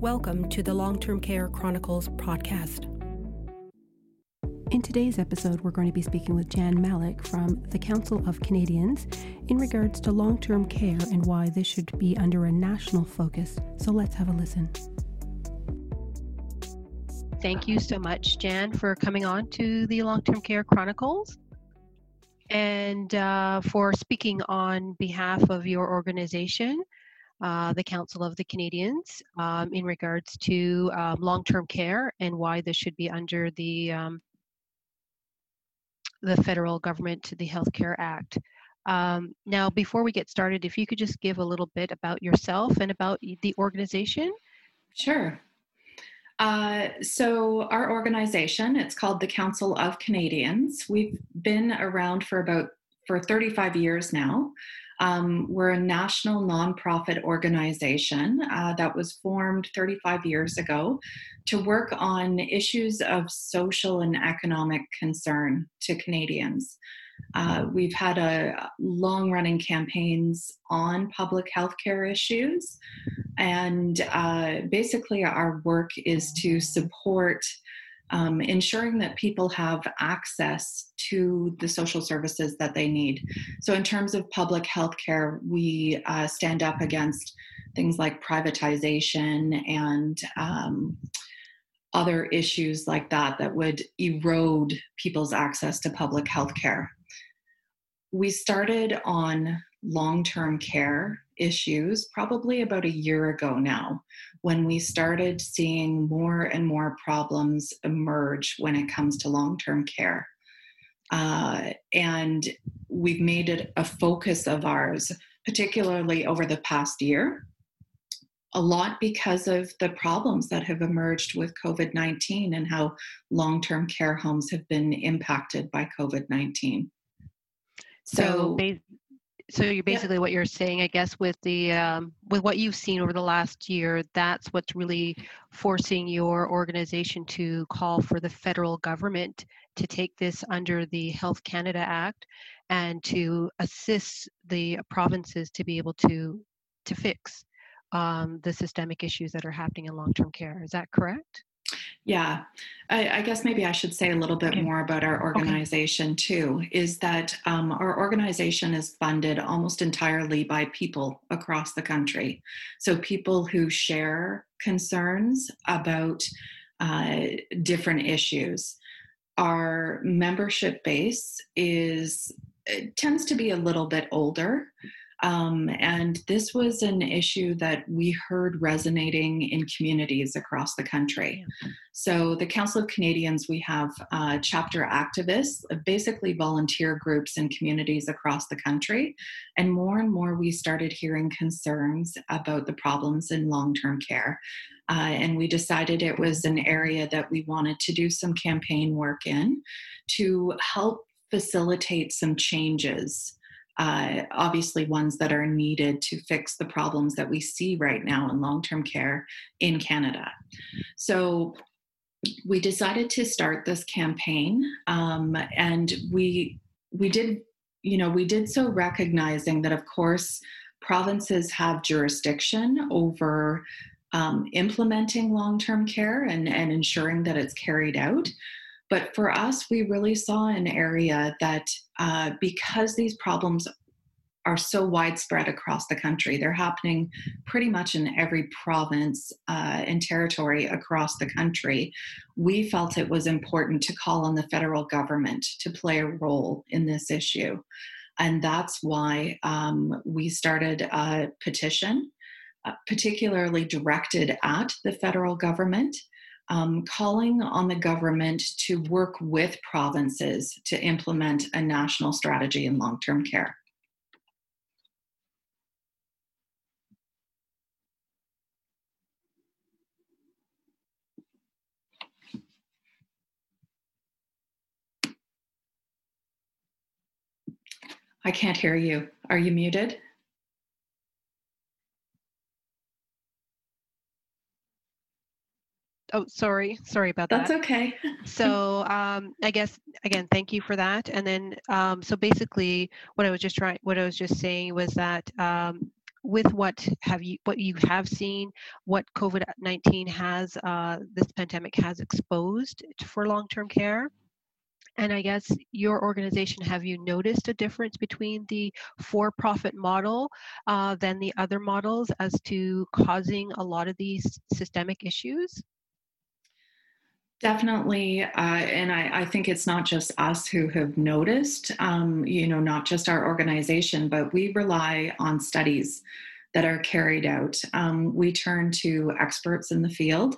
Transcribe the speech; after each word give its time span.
Welcome 0.00 0.48
to 0.48 0.62
the 0.62 0.72
Long 0.72 0.98
Term 0.98 1.20
Care 1.20 1.46
Chronicles 1.48 2.08
podcast. 2.08 2.86
In 4.70 4.80
today's 4.80 5.18
episode, 5.18 5.60
we're 5.60 5.72
going 5.72 5.88
to 5.88 5.92
be 5.92 6.00
speaking 6.00 6.34
with 6.34 6.48
Jan 6.48 6.80
Malek 6.80 7.26
from 7.26 7.62
the 7.68 7.78
Council 7.78 8.26
of 8.26 8.40
Canadians 8.40 9.06
in 9.48 9.58
regards 9.58 10.00
to 10.00 10.10
long 10.10 10.38
term 10.38 10.66
care 10.66 10.96
and 11.12 11.26
why 11.26 11.50
this 11.50 11.66
should 11.66 11.98
be 11.98 12.16
under 12.16 12.46
a 12.46 12.50
national 12.50 13.04
focus. 13.04 13.58
So 13.76 13.92
let's 13.92 14.14
have 14.14 14.30
a 14.30 14.32
listen. 14.32 14.70
Thank 17.42 17.68
you 17.68 17.78
so 17.78 17.98
much, 17.98 18.38
Jan, 18.38 18.72
for 18.72 18.96
coming 18.96 19.26
on 19.26 19.50
to 19.50 19.86
the 19.88 20.02
Long 20.02 20.22
Term 20.22 20.40
Care 20.40 20.64
Chronicles 20.64 21.36
and 22.48 23.14
uh, 23.14 23.60
for 23.60 23.92
speaking 23.92 24.40
on 24.48 24.94
behalf 24.94 25.50
of 25.50 25.66
your 25.66 25.90
organization 25.90 26.82
uh, 27.40 27.72
the 27.72 27.84
Council 27.84 28.22
of 28.22 28.36
the 28.36 28.44
Canadians 28.44 29.22
um, 29.38 29.72
in 29.72 29.84
regards 29.84 30.36
to 30.38 30.90
um, 30.94 31.16
long-term 31.20 31.66
care 31.66 32.12
and 32.20 32.36
why 32.36 32.60
this 32.60 32.76
should 32.76 32.96
be 32.96 33.08
under 33.10 33.50
the 33.52 33.92
um, 33.92 34.20
the 36.22 36.36
federal 36.42 36.78
government, 36.78 37.22
to 37.22 37.34
the 37.34 37.46
Health 37.46 37.72
Care 37.72 37.98
Act. 37.98 38.38
Um, 38.86 39.34
now, 39.46 39.70
before 39.70 40.02
we 40.02 40.12
get 40.12 40.28
started, 40.28 40.64
if 40.64 40.76
you 40.76 40.86
could 40.86 40.98
just 40.98 41.20
give 41.20 41.38
a 41.38 41.44
little 41.44 41.70
bit 41.74 41.90
about 41.92 42.22
yourself 42.22 42.76
and 42.78 42.90
about 42.90 43.18
the 43.20 43.54
organization. 43.58 44.32
Sure. 44.94 45.40
Uh, 46.38 46.88
so 47.02 47.62
our 47.64 47.90
organization, 47.90 48.76
it's 48.76 48.94
called 48.94 49.20
the 49.20 49.26
Council 49.26 49.76
of 49.76 49.98
Canadians. 49.98 50.86
We've 50.88 51.18
been 51.42 51.72
around 51.72 52.24
for 52.24 52.40
about 52.40 52.70
for 53.06 53.20
35 53.20 53.76
years 53.76 54.12
now. 54.12 54.52
Um, 55.00 55.46
we're 55.48 55.70
a 55.70 55.80
national 55.80 56.42
nonprofit 56.42 57.22
organization 57.22 58.42
uh, 58.52 58.74
that 58.76 58.94
was 58.94 59.14
formed 59.14 59.70
35 59.74 60.26
years 60.26 60.58
ago 60.58 61.00
to 61.46 61.62
work 61.64 61.92
on 61.96 62.38
issues 62.38 63.00
of 63.00 63.30
social 63.30 64.02
and 64.02 64.14
economic 64.16 64.82
concern 64.98 65.66
to 65.82 65.96
Canadians. 65.96 66.76
Uh, 67.34 67.66
we've 67.72 67.94
had 67.94 68.18
a 68.18 68.70
long 68.78 69.30
running 69.30 69.58
campaigns 69.58 70.52
on 70.70 71.10
public 71.10 71.48
health 71.52 71.74
care 71.82 72.04
issues, 72.04 72.78
and 73.38 74.06
uh, 74.12 74.60
basically, 74.68 75.24
our 75.24 75.60
work 75.64 75.90
is 75.96 76.32
to 76.34 76.60
support 76.60 77.44
um, 78.12 78.40
ensuring 78.40 78.98
that 78.98 79.16
people 79.16 79.48
have 79.50 79.80
access 80.00 80.92
to 81.10 81.56
the 81.60 81.68
social 81.68 82.00
services 82.00 82.56
that 82.58 82.74
they 82.74 82.88
need. 82.88 83.24
So, 83.62 83.74
in 83.74 83.84
terms 83.84 84.14
of 84.14 84.28
public 84.30 84.66
health 84.66 84.96
care, 84.96 85.40
we 85.48 86.02
uh, 86.06 86.26
stand 86.26 86.62
up 86.62 86.80
against 86.80 87.34
things 87.74 87.98
like 87.98 88.24
privatization 88.24 89.62
and 89.68 90.18
um, 90.36 90.96
other 91.92 92.26
issues 92.26 92.86
like 92.86 93.10
that 93.10 93.38
that 93.38 93.54
would 93.54 93.82
erode 93.98 94.72
people's 94.96 95.32
access 95.32 95.80
to 95.80 95.90
public 95.90 96.28
health 96.28 96.54
care. 96.54 96.90
We 98.12 98.30
started 98.30 99.00
on 99.04 99.62
long 99.82 100.24
term 100.24 100.58
care 100.58 101.20
issues 101.40 102.08
probably 102.12 102.62
about 102.62 102.84
a 102.84 102.90
year 102.90 103.30
ago 103.30 103.58
now 103.58 104.02
when 104.42 104.64
we 104.64 104.78
started 104.78 105.40
seeing 105.40 106.08
more 106.08 106.42
and 106.42 106.66
more 106.66 106.96
problems 107.02 107.72
emerge 107.82 108.56
when 108.58 108.76
it 108.76 108.90
comes 108.90 109.16
to 109.18 109.28
long 109.28 109.58
term 109.58 109.84
care. 109.84 110.26
Uh, 111.10 111.72
and 111.92 112.48
we've 112.88 113.20
made 113.20 113.48
it 113.48 113.72
a 113.76 113.84
focus 113.84 114.46
of 114.46 114.64
ours, 114.64 115.10
particularly 115.44 116.26
over 116.26 116.46
the 116.46 116.58
past 116.58 117.02
year. 117.02 117.46
A 118.54 118.60
lot 118.60 118.98
because 119.00 119.46
of 119.46 119.72
the 119.78 119.90
problems 119.90 120.48
that 120.48 120.64
have 120.64 120.82
emerged 120.82 121.36
with 121.36 121.54
COVID 121.64 121.94
19 121.94 122.54
and 122.54 122.66
how 122.66 122.96
long 123.30 123.60
term 123.60 123.86
care 123.86 124.14
homes 124.14 124.50
have 124.50 124.66
been 124.68 124.92
impacted 124.92 125.70
by 125.70 125.88
COVID 125.98 126.28
19. 126.28 126.90
So, 128.04 128.56
so 128.58 128.78
so 129.50 129.64
you're 129.64 129.82
basically 129.82 130.16
yeah. 130.16 130.20
what 130.20 130.32
you're 130.32 130.44
saying 130.44 130.80
i 130.80 130.86
guess 130.86 131.18
with 131.18 131.36
the 131.42 131.72
um, 131.72 132.12
with 132.28 132.42
what 132.42 132.58
you've 132.58 132.74
seen 132.74 133.00
over 133.00 133.12
the 133.12 133.20
last 133.20 133.68
year 133.68 134.02
that's 134.14 134.48
what's 134.48 134.74
really 134.74 135.16
forcing 135.50 136.06
your 136.08 136.50
organization 136.50 137.24
to 137.24 137.66
call 137.66 138.00
for 138.00 138.20
the 138.20 138.28
federal 138.28 138.78
government 138.78 139.44
to 139.76 139.86
take 139.86 140.16
this 140.16 140.44
under 140.50 140.86
the 140.86 141.10
health 141.10 141.42
canada 141.44 141.78
act 141.78 142.26
and 142.70 143.02
to 143.02 143.50
assist 143.58 144.28
the 144.48 144.78
provinces 144.90 145.50
to 145.50 145.64
be 145.64 145.78
able 145.78 145.94
to 145.94 146.40
to 146.84 146.94
fix 146.94 147.44
um, 147.92 148.38
the 148.44 148.52
systemic 148.52 149.02
issues 149.02 149.32
that 149.32 149.44
are 149.44 149.50
happening 149.50 149.86
in 149.86 149.96
long-term 149.96 150.30
care 150.30 150.60
is 150.62 150.70
that 150.70 150.90
correct 150.92 151.44
yeah, 152.04 152.44
I, 152.88 153.18
I, 153.18 153.22
guess 153.22 153.44
maybe 153.44 153.64
I 153.64 153.72
should 153.72 153.94
say 153.94 154.10
a 154.10 154.16
little 154.16 154.36
bit 154.36 154.54
okay. 154.54 154.62
more 154.62 154.80
about 154.80 155.04
our 155.04 155.22
organization 155.22 156.12
okay. 156.12 156.14
too. 156.16 156.62
Is 156.72 156.98
that 156.98 157.36
um, 157.46 157.72
our 157.72 157.98
organization 157.98 158.74
is 158.74 158.96
funded 158.98 159.38
almost 159.38 159.80
entirely 159.80 160.44
by 160.44 160.66
people 160.72 161.22
across 161.30 161.72
the 161.72 161.82
country. 161.82 162.42
So 162.78 162.96
people 162.98 163.44
who 163.46 163.70
share 163.70 164.46
concerns 164.60 165.50
about 165.68 166.22
uh, 166.80 167.26
different 167.62 168.06
issues. 168.06 168.76
Our 169.38 170.00
membership 170.02 170.82
base 170.82 171.36
is 171.54 172.32
tends 172.96 173.24
to 173.26 173.34
be 173.34 173.50
a 173.50 173.56
little 173.56 173.86
bit 173.86 174.08
older. 174.10 174.66
Um, 175.22 175.68
and 175.78 176.20
this 176.26 176.54
was 176.54 176.82
an 176.82 177.02
issue 177.02 177.54
that 177.56 177.88
we 177.88 178.16
heard 178.28 178.60
resonating 178.62 179.42
in 179.42 179.66
communities 179.66 180.34
across 180.34 180.74
the 180.74 180.82
country. 180.82 181.44
So, 181.92 182.34
the 182.34 182.46
Council 182.46 182.82
of 182.82 182.88
Canadians, 182.88 183.46
we 183.48 183.60
have 183.60 183.90
uh, 184.12 184.38
chapter 184.38 184.88
activists, 184.90 185.62
basically 185.84 186.32
volunteer 186.32 186.96
groups 186.96 187.36
in 187.36 187.48
communities 187.50 188.08
across 188.08 188.48
the 188.48 188.56
country. 188.56 189.14
And 189.58 189.70
more 189.70 189.98
and 189.98 190.10
more, 190.10 190.36
we 190.36 190.50
started 190.50 190.92
hearing 190.92 191.30
concerns 191.36 192.16
about 192.30 192.66
the 192.66 192.72
problems 192.72 193.30
in 193.30 193.50
long 193.50 193.74
term 193.74 194.00
care. 194.00 194.40
Uh, 194.90 195.10
and 195.12 195.36
we 195.36 195.46
decided 195.46 196.02
it 196.02 196.18
was 196.18 196.44
an 196.44 196.58
area 196.60 197.08
that 197.08 197.30
we 197.30 197.44
wanted 197.46 197.78
to 197.78 197.92
do 197.92 198.10
some 198.10 198.32
campaign 198.32 198.94
work 198.96 199.26
in 199.26 199.62
to 200.08 200.54
help 200.60 201.04
facilitate 201.30 202.12
some 202.12 202.34
changes 202.34 203.38
uh, 203.80 204.24
obviously 204.32 204.84
ones 204.84 205.16
that 205.16 205.32
are 205.32 205.46
needed 205.46 206.02
to 206.02 206.20
fix 206.24 206.56
the 206.56 206.66
problems 206.66 207.14
that 207.14 207.28
we 207.28 207.40
see 207.40 207.76
right 207.76 208.04
now 208.04 208.28
in 208.30 208.38
long 208.38 208.60
term 208.60 208.82
care 208.82 209.26
in 209.60 209.80
Canada. 209.80 210.30
So 210.96 211.54
we 212.46 212.60
decided 212.60 213.08
to 213.08 213.24
start 213.24 213.64
this 213.64 213.82
campaign 213.84 214.62
um, 214.86 215.34
and 215.56 215.94
we 216.12 216.60
we 216.92 217.08
did 217.08 217.40
you 217.82 217.96
know 217.96 218.10
we 218.10 218.26
did 218.26 218.50
so 218.50 218.68
recognizing 218.68 219.62
that 219.62 219.72
of 219.72 219.86
course 219.86 220.42
provinces 220.82 221.50
have 221.50 221.82
jurisdiction 221.82 222.86
over 222.90 223.64
um, 224.12 224.46
implementing 224.52 225.32
long-term 225.32 225.86
care 225.86 226.24
and, 226.24 226.46
and 226.48 226.70
ensuring 226.70 227.22
that 227.22 227.38
it's 227.38 227.54
carried 227.54 227.96
out 227.96 228.28
but 228.90 229.14
for 229.14 229.30
us, 229.30 229.70
we 229.70 229.82
really 229.82 230.16
saw 230.16 230.48
an 230.48 230.66
area 230.66 231.34
that 231.40 231.66
uh, 232.00 232.32
because 232.40 232.96
these 232.96 233.16
problems 233.18 233.68
are 234.46 234.56
so 234.56 234.84
widespread 234.84 235.48
across 235.48 235.86
the 235.86 235.94
country, 235.94 236.36
they're 236.36 236.52
happening 236.52 237.08
pretty 237.46 237.68
much 237.68 237.94
in 237.94 238.18
every 238.18 238.48
province 238.64 239.32
uh, 239.48 239.84
and 239.86 240.02
territory 240.02 240.66
across 240.66 241.16
the 241.18 241.30
country. 241.30 241.92
We 242.36 242.68
felt 242.68 242.98
it 242.98 243.08
was 243.08 243.26
important 243.26 243.82
to 243.82 243.94
call 243.94 244.24
on 244.24 244.34
the 244.34 244.48
federal 244.50 244.84
government 244.84 245.46
to 245.60 245.70
play 245.70 245.98
a 245.98 246.06
role 246.06 246.64
in 246.70 246.86
this 246.86 247.10
issue. 247.10 247.62
And 248.18 248.42
that's 248.42 248.78
why 248.82 249.38
um, 249.44 250.02
we 250.04 250.28
started 250.28 250.82
a 250.82 251.28
petition, 251.44 252.10
uh, 252.64 252.72
particularly 252.88 253.64
directed 253.64 254.36
at 254.42 254.72
the 254.84 254.92
federal 254.92 255.36
government 255.36 255.96
um, 256.50 256.84
calling 256.84 257.40
on 257.42 257.68
the 257.68 257.76
government 257.76 258.42
to 258.58 258.82
work 258.82 259.14
with 259.20 259.56
provinces 259.62 260.60
to 260.66 260.80
implement 260.82 261.44
a 261.54 261.62
national 261.62 262.12
strategy 262.12 262.66
in 262.66 262.76
long 262.78 262.98
term 263.00 263.24
care. 263.24 263.56
I 278.24 278.30
can't 278.32 278.56
hear 278.56 278.76
you. 278.76 279.08
Are 279.30 279.38
you 279.38 279.50
muted? 279.50 279.98
Oh 286.12 286.24
sorry 286.28 286.78
sorry 286.84 287.10
about 287.10 287.28
that. 287.30 287.46
That's 287.46 287.50
okay. 287.60 287.94
So 288.24 288.84
um, 288.84 289.34
i 289.42 289.50
guess 289.50 289.78
again 290.04 290.28
thank 290.30 290.52
you 290.52 290.60
for 290.60 290.76
that. 290.76 291.08
And 291.08 291.26
then 291.26 291.56
um, 291.68 292.02
so 292.02 292.16
basically 292.16 292.90
what 293.14 293.26
i 293.26 293.30
was 293.30 293.40
just 293.40 293.56
trying 293.56 293.78
what 293.82 293.98
i 293.98 294.04
was 294.04 294.16
just 294.16 294.38
saying 294.38 294.74
was 294.74 294.90
that 294.94 295.30
um, 295.38 295.90
with 296.22 296.52
what 296.52 296.86
have 297.00 297.22
you 297.22 297.38
what 297.44 297.58
you 297.58 297.74
have 297.88 298.06
seen 298.08 298.50
what 298.84 299.04
covid-19 299.16 300.08
has 300.08 300.56
uh, 300.64 300.98
this 301.14 301.30
pandemic 301.32 301.74
has 301.76 302.00
exposed 302.00 302.84
for 303.04 303.26
long-term 303.26 303.68
care. 303.68 304.10
And 304.98 305.12
i 305.12 305.22
guess 305.22 305.50
your 305.72 306.02
organization 306.02 306.62
have 306.64 306.84
you 306.84 307.02
noticed 307.04 307.48
a 307.48 307.54
difference 307.54 307.96
between 307.96 308.44
the 308.48 308.72
for-profit 309.00 309.74
model 309.74 310.30
uh, 310.66 310.94
than 310.96 311.18
the 311.18 311.32
other 311.38 311.58
models 311.58 312.10
as 312.20 312.38
to 312.44 312.86
causing 312.92 313.50
a 313.52 313.64
lot 313.64 313.88
of 313.88 313.96
these 313.96 314.40
systemic 314.52 315.04
issues 315.04 315.62
Definitely, 317.40 318.22
uh, 318.22 318.28
and 318.36 318.92
I, 318.92 319.20
I, 319.20 319.24
think 319.24 319.48
it's 319.48 319.66
not 319.66 319.86
just 319.86 320.12
us 320.18 320.46
who 320.46 320.68
have 320.68 320.98
noticed, 320.98 321.72
um, 321.78 322.26
you 322.26 322.46
know, 322.46 322.60
not 322.60 322.84
just 322.84 323.08
our 323.08 323.26
organization, 323.26 324.10
but 324.10 324.34
we 324.34 324.52
rely 324.52 325.16
on 325.18 325.40
studies 325.40 326.02
that 326.52 326.66
are 326.66 326.80
carried 326.80 327.24
out. 327.24 327.58
Um, 327.72 328.14
we 328.14 328.30
turn 328.30 328.70
to 328.82 329.12
experts 329.18 329.70
in 329.70 329.80
the 329.80 329.88
field 329.88 330.36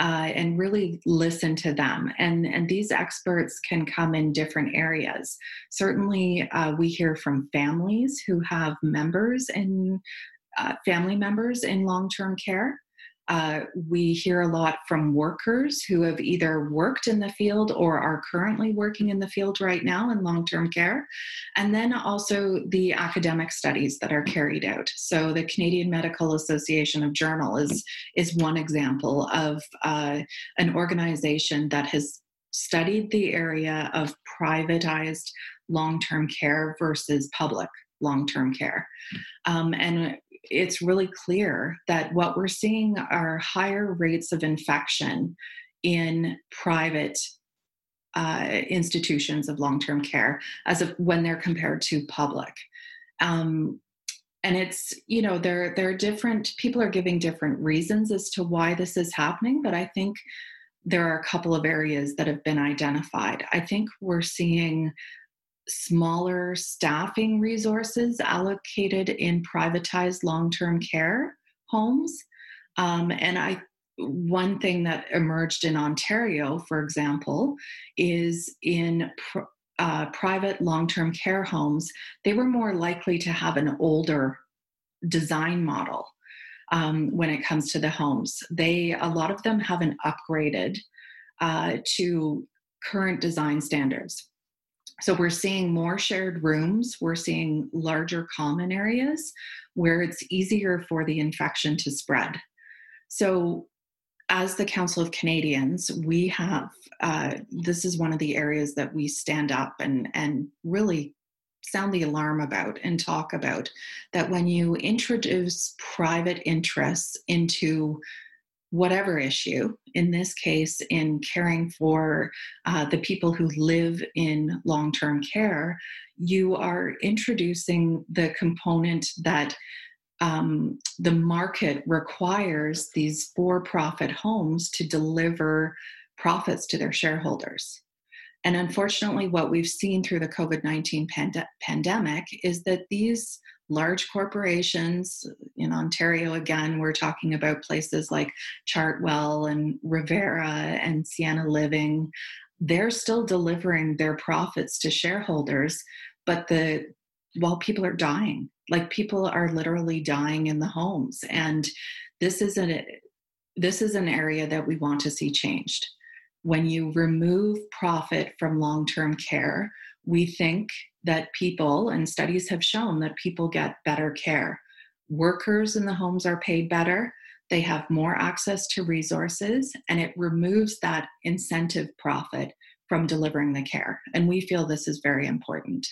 uh, 0.00 0.32
and 0.34 0.58
really 0.58 1.00
listen 1.06 1.54
to 1.54 1.72
them. 1.72 2.12
And, 2.18 2.44
and 2.44 2.68
these 2.68 2.90
experts 2.90 3.60
can 3.60 3.86
come 3.86 4.16
in 4.16 4.32
different 4.32 4.74
areas. 4.74 5.36
Certainly, 5.70 6.50
uh, 6.50 6.72
we 6.72 6.88
hear 6.88 7.14
from 7.14 7.48
families 7.52 8.24
who 8.26 8.40
have 8.40 8.74
members 8.82 9.50
and 9.50 10.00
uh, 10.58 10.74
family 10.84 11.14
members 11.14 11.62
in 11.62 11.84
long 11.84 12.08
term 12.08 12.34
care. 12.36 12.80
Uh, 13.30 13.60
we 13.88 14.12
hear 14.12 14.40
a 14.40 14.48
lot 14.48 14.80
from 14.88 15.14
workers 15.14 15.84
who 15.84 16.02
have 16.02 16.20
either 16.20 16.68
worked 16.68 17.06
in 17.06 17.20
the 17.20 17.30
field 17.30 17.70
or 17.70 17.96
are 17.96 18.22
currently 18.28 18.72
working 18.72 19.10
in 19.10 19.20
the 19.20 19.28
field 19.28 19.60
right 19.60 19.84
now 19.84 20.10
in 20.10 20.24
long 20.24 20.44
term 20.44 20.68
care. 20.68 21.06
And 21.56 21.72
then 21.72 21.92
also 21.92 22.64
the 22.70 22.92
academic 22.92 23.52
studies 23.52 24.00
that 24.00 24.12
are 24.12 24.24
carried 24.24 24.64
out. 24.64 24.90
So, 24.96 25.32
the 25.32 25.44
Canadian 25.44 25.88
Medical 25.88 26.34
Association 26.34 27.04
of 27.04 27.12
Journal 27.12 27.56
is, 27.56 27.84
is 28.16 28.34
one 28.34 28.56
example 28.56 29.28
of 29.32 29.62
uh, 29.84 30.22
an 30.58 30.74
organization 30.74 31.68
that 31.68 31.86
has 31.86 32.20
studied 32.52 33.12
the 33.12 33.32
area 33.32 33.92
of 33.94 34.12
privatized 34.42 35.30
long 35.68 36.00
term 36.00 36.26
care 36.26 36.74
versus 36.80 37.30
public 37.32 37.68
long 38.00 38.26
term 38.26 38.52
care. 38.52 38.88
Um, 39.46 39.72
and 39.74 40.16
it's 40.44 40.82
really 40.82 41.08
clear 41.24 41.76
that 41.86 42.12
what 42.14 42.36
we're 42.36 42.48
seeing 42.48 42.98
are 42.98 43.38
higher 43.38 43.92
rates 43.94 44.32
of 44.32 44.42
infection 44.42 45.36
in 45.82 46.36
private 46.50 47.18
uh, 48.14 48.60
institutions 48.68 49.48
of 49.48 49.58
long-term 49.60 50.02
care 50.02 50.40
as 50.66 50.82
of 50.82 50.94
when 50.98 51.22
they're 51.22 51.36
compared 51.36 51.80
to 51.80 52.04
public. 52.06 52.52
Um, 53.20 53.80
and 54.42 54.56
it's 54.56 54.94
you 55.06 55.20
know 55.20 55.38
there 55.38 55.74
there 55.76 55.90
are 55.90 55.96
different 55.96 56.54
people 56.56 56.80
are 56.80 56.88
giving 56.88 57.18
different 57.18 57.58
reasons 57.58 58.10
as 58.10 58.30
to 58.30 58.42
why 58.42 58.74
this 58.74 58.96
is 58.96 59.14
happening, 59.14 59.60
but 59.62 59.74
I 59.74 59.90
think 59.94 60.16
there 60.84 61.06
are 61.06 61.18
a 61.18 61.24
couple 61.24 61.54
of 61.54 61.66
areas 61.66 62.16
that 62.16 62.26
have 62.26 62.42
been 62.42 62.58
identified. 62.58 63.44
I 63.52 63.60
think 63.60 63.90
we're 64.00 64.22
seeing 64.22 64.92
smaller 65.70 66.54
staffing 66.54 67.40
resources 67.40 68.20
allocated 68.20 69.08
in 69.08 69.42
privatized 69.42 70.24
long-term 70.24 70.80
care 70.80 71.36
homes. 71.68 72.16
Um, 72.76 73.10
and 73.10 73.38
i 73.38 73.60
one 73.98 74.58
thing 74.58 74.82
that 74.84 75.04
emerged 75.12 75.64
in 75.64 75.76
ontario 75.76 76.58
for 76.66 76.82
example 76.82 77.54
is 77.98 78.56
in 78.62 79.10
pr- 79.18 79.40
uh, 79.78 80.06
private 80.10 80.58
long-term 80.62 81.12
care 81.12 81.44
homes 81.44 81.90
they 82.24 82.32
were 82.32 82.46
more 82.46 82.74
likely 82.74 83.18
to 83.18 83.30
have 83.30 83.58
an 83.58 83.76
older 83.78 84.38
design 85.08 85.64
model 85.64 86.06
um, 86.72 87.08
when 87.16 87.30
it 87.30 87.44
comes 87.44 87.72
to 87.72 87.78
the 87.78 87.90
homes. 87.90 88.38
They 88.50 88.94
a 88.98 89.08
lot 89.08 89.30
of 89.30 89.42
them 89.42 89.58
haven't 89.60 89.96
upgraded 90.04 90.78
uh, 91.40 91.78
to 91.96 92.46
current 92.84 93.20
design 93.20 93.60
standards 93.60 94.29
so 95.00 95.14
we're 95.14 95.30
seeing 95.30 95.72
more 95.72 95.98
shared 95.98 96.42
rooms, 96.42 96.96
we're 97.00 97.14
seeing 97.14 97.68
larger 97.72 98.28
common 98.34 98.72
areas 98.72 99.32
where 99.74 100.02
it's 100.02 100.22
easier 100.30 100.84
for 100.88 101.04
the 101.04 101.18
infection 101.18 101.76
to 101.78 101.90
spread. 101.90 102.36
So 103.08 103.66
as 104.28 104.54
the 104.54 104.64
Council 104.64 105.02
of 105.02 105.10
Canadians, 105.10 105.90
we 106.04 106.28
have 106.28 106.68
uh, 107.00 107.34
this 107.50 107.84
is 107.84 107.98
one 107.98 108.12
of 108.12 108.18
the 108.18 108.36
areas 108.36 108.74
that 108.76 108.94
we 108.94 109.08
stand 109.08 109.50
up 109.52 109.74
and 109.80 110.08
and 110.14 110.46
really 110.64 111.14
sound 111.62 111.92
the 111.92 112.02
alarm 112.02 112.40
about 112.40 112.78
and 112.82 112.98
talk 112.98 113.32
about 113.32 113.68
that 114.12 114.30
when 114.30 114.46
you 114.46 114.74
introduce 114.76 115.74
private 115.94 116.42
interests 116.44 117.18
into 117.28 118.00
whatever 118.70 119.18
issue, 119.18 119.74
in 119.94 120.10
this 120.10 120.32
case, 120.34 120.80
in 120.90 121.20
caring 121.20 121.70
for 121.70 122.30
uh, 122.66 122.84
the 122.86 122.98
people 122.98 123.32
who 123.32 123.48
live 123.56 124.02
in 124.14 124.60
long 124.64 124.92
term 124.92 125.20
care, 125.22 125.78
you 126.16 126.56
are 126.56 126.94
introducing 127.02 128.04
the 128.10 128.30
component 128.38 129.06
that 129.22 129.56
um, 130.20 130.78
the 130.98 131.12
market 131.12 131.82
requires 131.86 132.90
these 132.94 133.32
for 133.34 133.62
profit 133.62 134.10
homes 134.10 134.70
to 134.70 134.86
deliver 134.86 135.74
profits 136.18 136.66
to 136.66 136.78
their 136.78 136.92
shareholders. 136.92 137.82
And 138.44 138.56
unfortunately, 138.56 139.28
what 139.28 139.50
we've 139.50 139.66
seen 139.66 140.02
through 140.02 140.20
the 140.20 140.28
COVID 140.28 140.64
19 140.64 141.06
pand- 141.08 141.46
pandemic 141.60 142.24
is 142.42 142.62
that 142.64 142.82
these 142.90 143.38
large 143.70 144.10
corporations 144.10 145.24
in 145.56 145.72
Ontario, 145.72 146.34
again, 146.34 146.78
we're 146.78 146.92
talking 146.92 147.34
about 147.34 147.62
places 147.62 148.10
like 148.10 148.32
Chartwell 148.66 149.50
and 149.50 149.78
Revera 149.84 150.48
and 150.82 151.06
Sienna 151.06 151.48
Living. 151.48 152.10
They're 152.58 152.90
still 152.90 153.24
delivering 153.24 153.96
their 153.96 154.16
profits 154.16 154.78
to 154.80 154.90
shareholders, 154.90 155.82
but 156.26 156.48
the 156.48 156.86
while 157.38 157.58
people 157.58 157.86
are 157.86 157.92
dying, 157.92 158.50
like 158.68 158.90
people 158.90 159.26
are 159.26 159.48
literally 159.48 160.00
dying 160.00 160.48
in 160.48 160.58
the 160.58 160.66
homes, 160.66 161.20
and 161.30 161.68
this 162.20 162.42
is 162.42 162.56
an 162.56 162.84
this 163.56 163.82
is 163.82 163.94
an 163.94 164.08
area 164.08 164.46
that 164.46 164.66
we 164.66 164.76
want 164.76 165.00
to 165.00 165.10
see 165.10 165.30
changed. 165.30 165.86
When 166.42 166.66
you 166.66 166.92
remove 166.92 167.58
profit 167.70 168.34
from 168.38 168.60
long-term 168.60 169.14
care, 169.16 169.70
we 170.06 170.26
think 170.26 170.70
that 171.04 171.28
people, 171.38 171.90
and 171.90 172.08
studies 172.08 172.48
have 172.48 172.64
shown 172.64 173.00
that 173.00 173.16
people 173.16 173.48
get 173.48 173.76
better 173.84 174.10
care. 174.12 174.60
Workers 175.08 175.76
in 175.76 175.84
the 175.84 175.94
homes 175.94 176.24
are 176.24 176.40
paid 176.40 176.68
better, 176.68 177.12
they 177.50 177.60
have 177.60 177.90
more 177.90 178.14
access 178.16 178.66
to 178.68 178.84
resources, 178.84 179.72
and 179.88 180.00
it 180.00 180.14
removes 180.16 180.78
that 180.80 181.08
incentive 181.24 181.88
profit 181.98 182.52
from 182.88 183.06
delivering 183.06 183.52
the 183.52 183.62
care. 183.62 184.00
And 184.14 184.28
we 184.28 184.40
feel 184.40 184.66
this 184.66 184.88
is 184.88 185.00
very 185.02 185.26
important. 185.26 185.86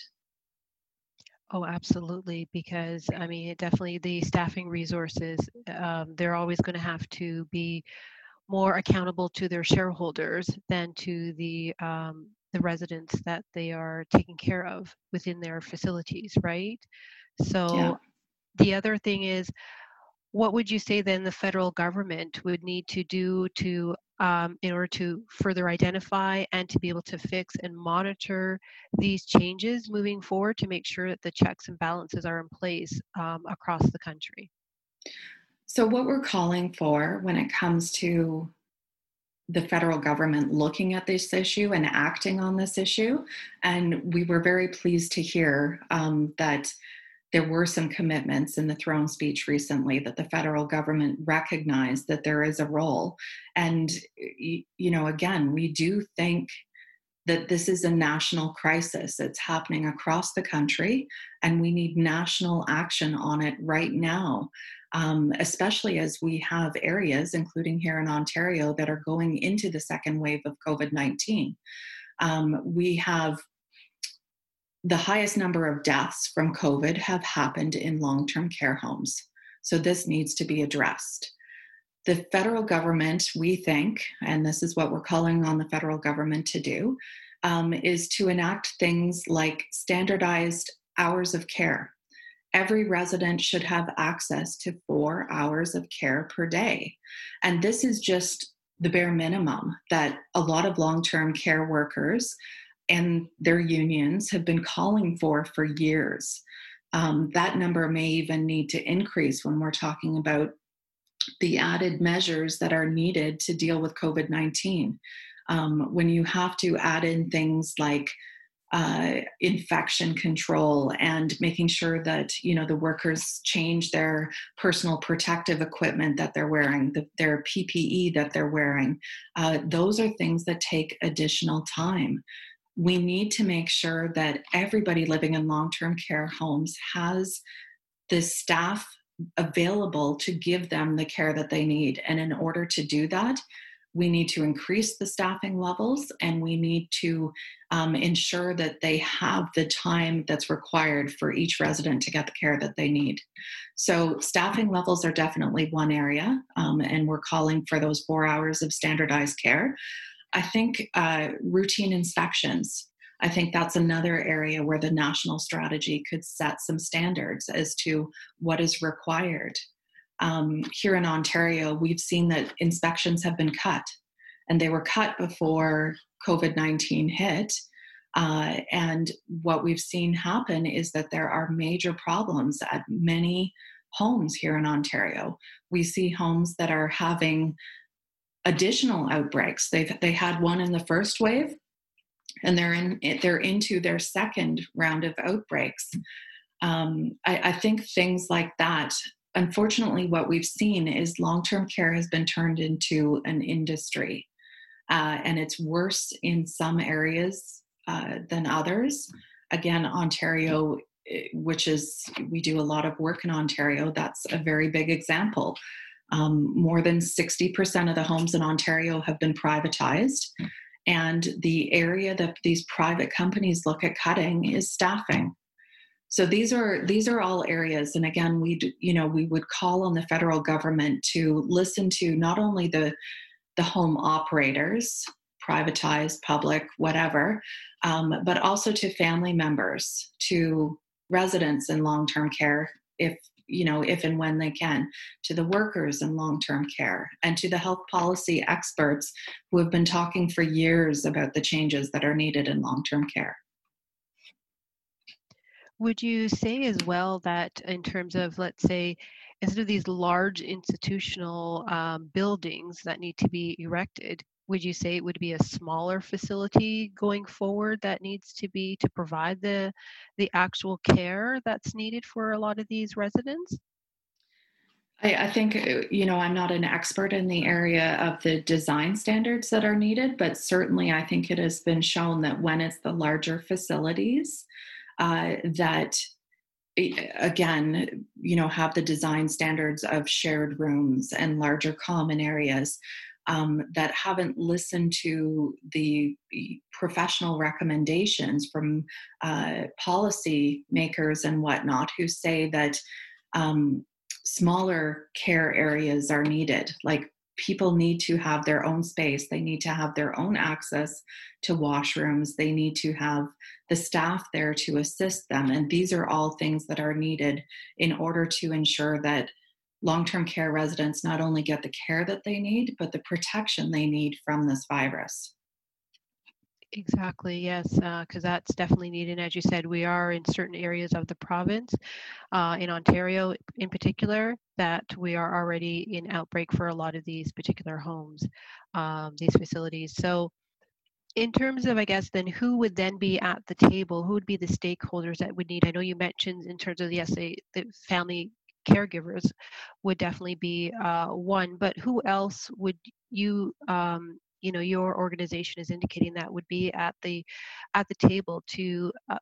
Oh, 1.51 1.65
absolutely. 1.65 2.47
Because 2.53 3.07
I 3.15 3.27
mean, 3.27 3.55
definitely 3.57 3.97
the 3.97 4.21
staffing 4.21 4.69
resources, 4.69 5.39
um, 5.75 6.13
they're 6.15 6.35
always 6.35 6.61
going 6.61 6.75
to 6.75 6.79
have 6.79 7.07
to 7.09 7.45
be 7.51 7.83
more 8.49 8.77
accountable 8.77 9.29
to 9.29 9.47
their 9.47 9.63
shareholders 9.63 10.49
than 10.67 10.91
to 10.95 11.33
the 11.33 11.73
um, 11.81 12.27
the 12.51 12.59
residents 12.59 13.21
that 13.25 13.45
they 13.53 13.71
are 13.71 14.05
taking 14.09 14.35
care 14.35 14.65
of 14.65 14.93
within 15.13 15.39
their 15.39 15.61
facilities, 15.61 16.33
right? 16.41 16.79
So 17.43 17.75
yeah. 17.75 17.93
the 18.57 18.73
other 18.73 18.97
thing 18.97 19.23
is, 19.23 19.49
what 20.31 20.53
would 20.53 20.69
you 20.69 20.79
say 20.79 21.01
then 21.01 21.23
the 21.23 21.31
federal 21.31 21.71
government 21.71 22.43
would 22.43 22.63
need 22.63 22.87
to 22.87 23.03
do 23.03 23.47
to 23.49 23.95
um, 24.19 24.57
in 24.63 24.73
order 24.73 24.87
to 24.87 25.23
further 25.29 25.69
identify 25.69 26.43
and 26.51 26.67
to 26.69 26.79
be 26.79 26.89
able 26.89 27.01
to 27.03 27.17
fix 27.17 27.55
and 27.63 27.75
monitor 27.75 28.59
these 28.97 29.25
changes 29.25 29.89
moving 29.89 30.21
forward 30.21 30.57
to 30.57 30.67
make 30.67 30.85
sure 30.85 31.07
that 31.09 31.21
the 31.21 31.31
checks 31.31 31.67
and 31.69 31.79
balances 31.79 32.25
are 32.25 32.39
in 32.39 32.49
place 32.49 32.99
um, 33.17 33.43
across 33.49 33.87
the 33.91 33.99
country? 33.99 34.51
So, 35.71 35.85
what 35.85 36.05
we're 36.05 36.21
calling 36.21 36.73
for 36.73 37.19
when 37.21 37.37
it 37.37 37.53
comes 37.53 37.91
to 37.91 38.49
the 39.49 39.61
federal 39.67 39.99
government 39.99 40.51
looking 40.51 40.95
at 40.95 41.05
this 41.05 41.31
issue 41.31 41.73
and 41.73 41.85
acting 41.85 42.39
on 42.39 42.57
this 42.57 42.77
issue. 42.77 43.23
And 43.61 44.13
we 44.13 44.23
were 44.23 44.41
very 44.41 44.69
pleased 44.69 45.11
to 45.13 45.21
hear 45.21 45.79
um, 45.91 46.33
that 46.39 46.73
there 47.33 47.47
were 47.47 47.67
some 47.67 47.87
commitments 47.87 48.57
in 48.57 48.67
the 48.67 48.75
throne 48.75 49.07
speech 49.07 49.47
recently 49.47 49.99
that 49.99 50.15
the 50.15 50.23
federal 50.25 50.65
government 50.65 51.19
recognized 51.25 52.07
that 52.07 52.23
there 52.23 52.41
is 52.41 52.59
a 52.59 52.65
role. 52.65 53.15
And, 53.55 53.91
you 54.17 54.91
know, 54.91 55.05
again, 55.05 55.53
we 55.53 55.71
do 55.71 56.03
think 56.15 56.49
that 57.27 57.47
this 57.47 57.69
is 57.69 57.83
a 57.83 57.91
national 57.91 58.53
crisis. 58.53 59.19
It's 59.19 59.37
happening 59.37 59.85
across 59.85 60.33
the 60.33 60.41
country, 60.41 61.07
and 61.43 61.61
we 61.61 61.71
need 61.71 61.95
national 61.95 62.65
action 62.67 63.13
on 63.13 63.43
it 63.43 63.55
right 63.61 63.91
now 63.91 64.49
um, 64.93 65.31
especially 65.39 65.99
as 65.99 66.19
we 66.21 66.39
have 66.39 66.71
areas, 66.81 67.33
including 67.33 67.79
here 67.79 67.99
in 67.99 68.07
Ontario, 68.07 68.73
that 68.77 68.89
are 68.89 69.03
going 69.05 69.37
into 69.37 69.69
the 69.69 69.79
second 69.79 70.19
wave 70.19 70.41
of 70.45 70.57
COVID 70.65 70.91
19. 70.91 71.55
Um, 72.21 72.61
we 72.63 72.95
have 72.97 73.39
the 74.83 74.97
highest 74.97 75.37
number 75.37 75.67
of 75.67 75.83
deaths 75.83 76.31
from 76.33 76.53
COVID 76.53 76.97
have 76.97 77.23
happened 77.23 77.75
in 77.75 77.99
long 77.99 78.25
term 78.25 78.49
care 78.49 78.75
homes. 78.75 79.21
So 79.61 79.77
this 79.77 80.07
needs 80.07 80.33
to 80.35 80.45
be 80.45 80.61
addressed. 80.61 81.31
The 82.05 82.25
federal 82.31 82.63
government, 82.63 83.29
we 83.35 83.57
think, 83.57 84.03
and 84.23 84.45
this 84.45 84.63
is 84.63 84.75
what 84.75 84.91
we're 84.91 85.01
calling 85.01 85.45
on 85.45 85.57
the 85.57 85.67
federal 85.69 85.97
government 85.97 86.47
to 86.47 86.59
do, 86.59 86.97
um, 87.43 87.73
is 87.73 88.07
to 88.09 88.29
enact 88.29 88.73
things 88.79 89.23
like 89.27 89.65
standardized 89.71 90.71
hours 90.97 91.33
of 91.33 91.47
care. 91.47 91.93
Every 92.53 92.87
resident 92.87 93.41
should 93.41 93.63
have 93.63 93.93
access 93.97 94.57
to 94.57 94.79
four 94.87 95.27
hours 95.31 95.75
of 95.75 95.87
care 95.89 96.27
per 96.35 96.47
day. 96.47 96.95
And 97.43 97.61
this 97.61 97.83
is 97.83 97.99
just 97.99 98.53
the 98.79 98.89
bare 98.89 99.11
minimum 99.11 99.75
that 99.89 100.19
a 100.35 100.39
lot 100.39 100.65
of 100.65 100.77
long 100.77 101.03
term 101.03 101.33
care 101.33 101.65
workers 101.65 102.35
and 102.87 103.27
their 103.39 103.59
unions 103.59 104.31
have 104.31 104.45
been 104.45 104.63
calling 104.63 105.17
for 105.17 105.45
for 105.45 105.65
years. 105.65 106.41
Um, 106.91 107.29
that 107.33 107.57
number 107.57 107.87
may 107.87 108.07
even 108.07 108.45
need 108.45 108.69
to 108.69 108.83
increase 108.83 109.45
when 109.45 109.59
we're 109.59 109.71
talking 109.71 110.17
about 110.17 110.51
the 111.39 111.59
added 111.59 112.01
measures 112.01 112.57
that 112.59 112.73
are 112.73 112.89
needed 112.89 113.39
to 113.41 113.53
deal 113.53 113.79
with 113.79 113.93
COVID 113.95 114.29
19. 114.29 114.99
Um, 115.49 115.93
when 115.93 116.09
you 116.09 116.23
have 116.23 116.57
to 116.57 116.77
add 116.77 117.03
in 117.03 117.29
things 117.29 117.73
like 117.79 118.09
uh, 118.71 119.15
infection 119.41 120.13
control 120.13 120.93
and 120.99 121.35
making 121.39 121.67
sure 121.67 122.03
that 122.03 122.31
you 122.43 122.53
know 122.53 122.65
the 122.65 122.75
workers 122.75 123.41
change 123.43 123.91
their 123.91 124.29
personal 124.57 124.97
protective 124.97 125.61
equipment 125.61 126.17
that 126.17 126.33
they're 126.33 126.47
wearing 126.47 126.93
the, 126.93 127.07
their 127.17 127.43
ppe 127.43 128.13
that 128.13 128.31
they're 128.31 128.49
wearing. 128.49 128.99
Uh, 129.35 129.59
those 129.65 129.99
are 129.99 130.09
things 130.09 130.45
that 130.45 130.61
take 130.61 130.97
additional 131.01 131.63
time. 131.63 132.23
We 132.77 132.97
need 132.97 133.31
to 133.31 133.43
make 133.43 133.69
sure 133.69 134.11
that 134.13 134.41
everybody 134.53 135.05
living 135.05 135.33
in 135.33 135.47
long-term 135.47 135.95
care 136.07 136.27
homes 136.27 136.77
has 136.93 137.41
the 138.09 138.21
staff 138.21 138.87
available 139.37 140.15
to 140.15 140.31
give 140.31 140.69
them 140.69 140.95
the 140.95 141.05
care 141.05 141.33
that 141.33 141.49
they 141.49 141.65
need. 141.65 142.01
And 142.07 142.19
in 142.19 142.31
order 142.31 142.65
to 142.65 142.83
do 142.83 143.07
that 143.09 143.39
we 143.93 144.09
need 144.09 144.29
to 144.29 144.43
increase 144.43 144.97
the 144.97 145.05
staffing 145.05 145.59
levels 145.59 146.11
and 146.21 146.41
we 146.41 146.55
need 146.55 146.87
to 147.01 147.33
um, 147.71 147.95
ensure 147.95 148.53
that 148.53 148.81
they 148.81 148.97
have 148.97 149.49
the 149.55 149.65
time 149.65 150.23
that's 150.27 150.49
required 150.49 151.11
for 151.13 151.33
each 151.33 151.59
resident 151.59 152.01
to 152.03 152.11
get 152.11 152.25
the 152.27 152.31
care 152.33 152.59
that 152.59 152.75
they 152.75 152.89
need. 152.89 153.19
So, 153.75 154.19
staffing 154.19 154.69
levels 154.69 155.05
are 155.05 155.11
definitely 155.11 155.69
one 155.71 155.91
area, 155.91 156.41
um, 156.55 156.81
and 156.81 157.07
we're 157.07 157.19
calling 157.19 157.65
for 157.67 157.79
those 157.79 158.03
four 158.05 158.25
hours 158.25 158.61
of 158.61 158.73
standardized 158.73 159.39
care. 159.41 159.75
I 160.33 160.41
think 160.41 160.89
uh, 160.93 161.29
routine 161.41 161.93
inspections. 161.93 162.87
I 163.21 163.27
think 163.27 163.51
that's 163.51 163.75
another 163.75 164.23
area 164.23 164.63
where 164.63 164.79
the 164.79 164.91
national 164.91 165.39
strategy 165.39 166.03
could 166.09 166.23
set 166.23 166.61
some 166.61 166.79
standards 166.79 167.49
as 167.49 167.75
to 167.75 168.09
what 168.39 168.61
is 168.61 168.81
required 168.81 169.57
um, 170.19 170.63
here 170.73 170.95
in 170.95 171.05
Ontario, 171.05 171.73
we've 171.73 171.99
seen 171.99 172.27
that 172.29 172.53
inspections 172.59 173.23
have 173.23 173.37
been 173.37 173.53
cut, 173.53 173.83
and 174.49 174.59
they 174.59 174.69
were 174.69 174.81
cut 174.81 175.17
before 175.17 175.95
COVID 176.27 176.55
19 176.55 177.09
hit. 177.09 177.53
Uh, 178.15 178.57
and 178.71 179.11
what 179.43 179.63
we've 179.63 179.79
seen 179.79 180.13
happen 180.13 180.65
is 180.65 180.91
that 180.91 181.11
there 181.11 181.29
are 181.29 181.51
major 181.51 181.93
problems 181.93 182.59
at 182.71 182.83
many 182.89 183.53
homes 183.93 184.35
here 184.35 184.57
in 184.57 184.65
Ontario. 184.65 185.37
We 185.69 185.83
see 185.83 186.09
homes 186.09 186.55
that 186.57 186.71
are 186.71 186.87
having 186.87 187.55
additional 188.45 189.09
outbreaks. 189.11 189.69
They've 189.69 189.95
they 190.01 190.11
had 190.11 190.41
one 190.41 190.59
in 190.59 190.71
the 190.71 190.85
first 190.85 191.19
wave, 191.19 191.53
and 192.43 192.57
they're 192.57 192.73
in 192.73 192.99
they're 193.21 193.37
into 193.37 193.79
their 193.79 193.99
second 193.99 194.61
round 194.75 195.03
of 195.03 195.13
outbreaks. 195.19 195.89
Um, 196.61 197.17
I, 197.25 197.37
I, 197.37 197.51
think 197.53 197.87
things 197.87 198.27
like 198.29 198.51
that 198.57 198.93
unfortunately, 199.39 200.05
what 200.05 200.27
we've 200.27 200.45
seen 200.45 200.87
is 200.87 201.19
long 201.19 201.41
term 201.41 201.65
care 201.67 201.93
has 201.93 202.07
been 202.07 202.25
turned 202.25 202.59
into 202.59 203.21
an 203.25 203.41
industry. 203.41 204.27
Uh, 204.89 205.17
and 205.23 205.39
it's 205.39 205.59
worse 205.59 206.11
in 206.23 206.45
some 206.45 206.79
areas 206.79 207.61
uh, 207.87 208.15
than 208.29 208.45
others. 208.45 209.09
Again, 209.51 209.85
Ontario, 209.85 210.77
eh, 211.09 211.27
which 211.33 211.67
is, 211.67 212.03
we 212.29 212.41
do 212.41 212.59
a 212.59 212.69
lot 212.73 212.85
of 212.85 212.99
work 212.99 213.23
in 213.23 213.31
Ontario, 213.31 213.91
that's 213.95 214.25
a 214.31 214.37
very 214.37 214.69
big 214.69 214.89
example. 214.89 215.55
Um, 216.11 216.53
more 216.55 216.81
than 216.81 216.97
60% 216.97 217.89
of 217.89 217.95
the 217.95 218.03
homes 218.03 218.33
in 218.33 218.41
Ontario 218.41 218.99
have 219.01 219.19
been 219.19 219.33
privatized. 219.33 220.25
And 220.87 221.29
the 221.43 221.71
area 221.71 222.15
that 222.15 222.35
these 222.43 222.65
private 222.65 223.11
companies 223.13 223.65
look 223.65 223.83
at 223.83 223.97
cutting 223.97 224.45
is 224.45 224.71
staffing 224.71 225.35
so 226.09 226.25
these 226.25 226.51
are 226.51 226.85
these 226.85 227.07
are 227.07 227.21
all 227.21 227.45
areas 227.47 227.95
and 227.95 228.05
again 228.05 228.41
we 228.41 228.59
you 228.79 228.93
know 228.93 229.07
we 229.07 229.25
would 229.27 229.47
call 229.47 229.83
on 229.83 229.93
the 229.93 230.01
federal 230.03 230.41
government 230.41 231.01
to 231.03 231.45
listen 231.47 231.89
to 231.89 232.15
not 232.15 232.37
only 232.37 232.67
the 232.67 232.93
the 233.55 233.63
home 233.63 233.95
operators 233.97 235.05
privatized 235.47 236.21
public 236.23 236.67
whatever 236.77 237.41
um, 237.83 238.13
but 238.25 238.37
also 238.39 238.71
to 238.71 238.93
family 238.95 239.33
members 239.33 240.11
to 240.19 240.77
residents 241.09 241.69
in 241.69 241.83
long-term 241.83 242.29
care 242.29 242.69
if 242.97 243.17
you 243.47 243.65
know 243.65 243.81
if 243.81 244.03
and 244.03 244.17
when 244.17 244.37
they 244.37 244.51
can 244.51 244.89
to 245.23 245.33
the 245.33 245.45
workers 245.45 246.01
in 246.01 246.15
long-term 246.15 246.65
care 246.75 247.09
and 247.23 247.37
to 247.37 247.49
the 247.49 247.57
health 247.57 247.79
policy 247.89 248.43
experts 248.47 249.11
who 249.51 249.57
have 249.57 249.71
been 249.71 249.85
talking 249.85 250.29
for 250.29 250.41
years 250.41 251.05
about 251.05 251.33
the 251.33 251.41
changes 251.41 251.89
that 251.91 252.05
are 252.05 252.15
needed 252.15 252.47
in 252.47 252.61
long-term 252.61 253.07
care 253.13 253.35
would 255.79 256.01
you 256.03 256.27
say 256.29 256.65
as 256.65 256.77
well 256.85 257.19
that 257.19 257.61
in 257.65 257.81
terms 257.81 258.15
of, 258.15 258.37
let's 258.37 258.63
say, 258.63 258.97
instead 259.41 259.61
of 259.61 259.67
these 259.67 259.87
large 259.87 260.41
institutional 260.41 261.65
um, 261.69 262.09
buildings 262.13 262.81
that 262.83 262.99
need 262.99 263.17
to 263.17 263.29
be 263.29 263.55
erected, 263.57 264.21
would 264.49 264.63
you 264.63 264.73
say 264.73 264.95
it 264.95 265.03
would 265.03 265.19
be 265.19 265.33
a 265.33 265.43
smaller 265.43 266.01
facility 266.01 266.91
going 266.95 267.23
forward 267.23 267.79
that 267.81 268.01
needs 268.01 268.33
to 268.33 268.49
be 268.49 268.75
to 268.77 268.89
provide 268.89 269.39
the 269.41 269.71
the 270.17 270.29
actual 270.33 270.77
care 270.79 271.39
that's 271.45 271.75
needed 271.75 272.03
for 272.03 272.31
a 272.31 272.39
lot 272.39 272.59
of 272.59 272.67
these 272.67 272.97
residents? 272.97 273.57
I, 275.01 275.13
I, 275.13 275.31
think, 275.31 275.55
uh, 275.55 275.83
you 275.89 276.05
know, 276.05 276.17
I'm 276.17 276.33
not 276.33 276.51
an 276.51 276.65
expert 276.65 277.13
in 277.13 277.27
the 277.27 277.45
area 277.45 277.95
of 278.01 278.21
the 278.21 278.41
design 278.41 278.97
standards 278.97 279.49
that 279.49 279.63
are 279.63 279.75
needed, 279.75 280.17
but 280.17 280.37
certainly 280.37 280.91
I 280.91 281.05
think 281.05 281.31
it 281.31 281.37
has 281.37 281.61
been 281.61 281.81
shown 281.81 282.19
that 282.23 282.41
when 282.41 282.59
it's 282.59 282.79
the 282.79 282.91
larger 282.91 283.39
facilities, 283.39 284.45
uh, 284.99 285.35
that 285.55 285.97
again 286.77 288.05
you 288.21 288.35
know 288.35 288.47
have 288.47 288.73
the 288.73 288.81
design 288.81 289.27
standards 289.27 289.83
of 289.83 290.09
shared 290.09 290.59
rooms 290.59 291.11
and 291.11 291.39
larger 291.39 291.73
common 291.73 292.21
areas 292.21 292.79
um, 293.27 293.63
that 293.75 293.91
haven't 293.91 294.37
listened 294.37 294.93
to 295.01 295.53
the 295.73 296.15
professional 296.71 297.37
recommendations 297.37 298.49
from 298.51 298.83
uh, 299.21 299.63
policy 299.77 300.65
makers 300.71 301.25
and 301.25 301.41
whatnot 301.41 301.91
who 301.97 302.07
say 302.07 302.49
that 302.49 302.79
um, 303.35 303.85
smaller 304.25 305.09
care 305.15 305.53
areas 305.53 306.09
are 306.09 306.23
needed 306.23 306.71
like 306.83 307.11
people 307.39 307.75
need 307.75 307.99
to 308.01 308.17
have 308.17 308.45
their 308.45 308.65
own 308.65 308.83
space. 308.83 309.27
They 309.29 309.41
need 309.41 309.61
to 309.61 309.69
have 309.69 309.95
their 309.95 310.17
own 310.19 310.35
access 310.35 311.01
to 311.43 311.55
washrooms. 311.55 312.35
They 312.37 312.51
need 312.51 312.75
to 312.77 312.93
have 312.93 313.27
the 313.69 313.75
staff 313.75 314.25
there 314.33 314.53
to 314.53 314.77
assist 314.77 315.29
them. 315.29 315.49
And 315.49 315.69
these 315.69 315.93
are 315.93 316.07
all 316.07 316.31
things 316.31 316.67
that 316.67 316.79
are 316.79 316.93
needed 316.93 317.41
in 317.77 317.93
order 317.93 318.25
to 318.25 318.51
ensure 318.51 319.01
that 319.03 319.29
long-term 319.81 320.25
care 320.25 320.51
residents 320.51 321.03
not 321.03 321.21
only 321.21 321.41
get 321.41 321.63
the 321.63 321.71
care 321.87 322.03
that 322.03 322.21
they 322.25 322.37
need 322.39 322.75
but 322.77 322.91
the 322.91 322.99
protection 322.99 323.71
they 323.71 323.85
need 323.85 324.13
from 324.25 324.45
this 324.45 324.65
virus 324.69 325.35
Exactly, 326.73 327.39
yes, 327.39 327.67
because 327.73 328.23
uh, 328.23 328.29
that's 328.29 328.53
definitely 328.53 328.91
needed. 328.91 329.17
As 329.19 329.33
you 329.33 329.41
said, 329.41 329.65
we 329.65 329.85
are 329.85 330.11
in 330.11 330.23
certain 330.25 330.53
areas 330.53 330.93
of 330.93 331.07
the 331.07 331.15
province, 331.15 331.73
uh, 332.31 332.57
in 332.59 332.69
Ontario 332.69 333.33
in 333.57 333.69
particular, 333.69 334.35
that 334.57 334.85
we 334.97 335.15
are 335.15 335.35
already 335.35 335.95
in 335.97 336.11
outbreak 336.11 336.51
for 336.53 336.67
a 336.67 336.75
lot 336.75 336.95
of 336.95 337.03
these 337.05 337.31
particular 337.31 337.77
homes, 337.77 338.23
um, 338.75 339.15
these 339.19 339.35
facilities. 339.35 339.95
So, 339.95 340.31
in 341.15 341.31
terms 341.31 341.65
of, 341.65 341.77
I 341.77 341.85
guess, 341.85 342.09
then 342.11 342.27
who 342.27 342.57
would 342.57 342.75
then 342.75 342.97
be 342.97 343.19
at 343.19 343.41
the 343.47 343.55
table? 343.55 344.03
Who 344.03 344.13
would 344.13 344.25
be 344.27 344.37
the 344.37 344.47
stakeholders 344.47 345.17
that 345.17 345.35
would 345.35 345.49
need? 345.49 345.65
I 345.67 345.71
know 345.71 345.81
you 345.81 345.95
mentioned 345.95 346.45
in 346.45 346.57
terms 346.57 346.81
of 346.81 346.89
the 346.89 347.01
SA, 347.01 347.35
the 347.55 347.65
family 347.87 348.31
caregivers 348.69 349.31
would 349.83 349.97
definitely 349.97 350.35
be 350.35 350.71
uh, 350.83 351.07
one, 351.07 351.57
but 351.57 351.77
who 351.77 352.01
else 352.05 352.49
would 352.57 352.77
you 353.11 353.53
um, 353.67 354.19
you 354.41 354.51
know 354.51 354.59
your 354.59 354.97
organization 354.97 355.61
is 355.61 355.71
indicating 355.71 356.13
that 356.13 356.31
would 356.31 356.47
be 356.47 356.71
at 356.73 356.95
the 357.01 357.23
at 357.73 357.87
the 357.87 358.07
table 358.07 358.43
to 358.47 358.91
uh, 359.11 359.17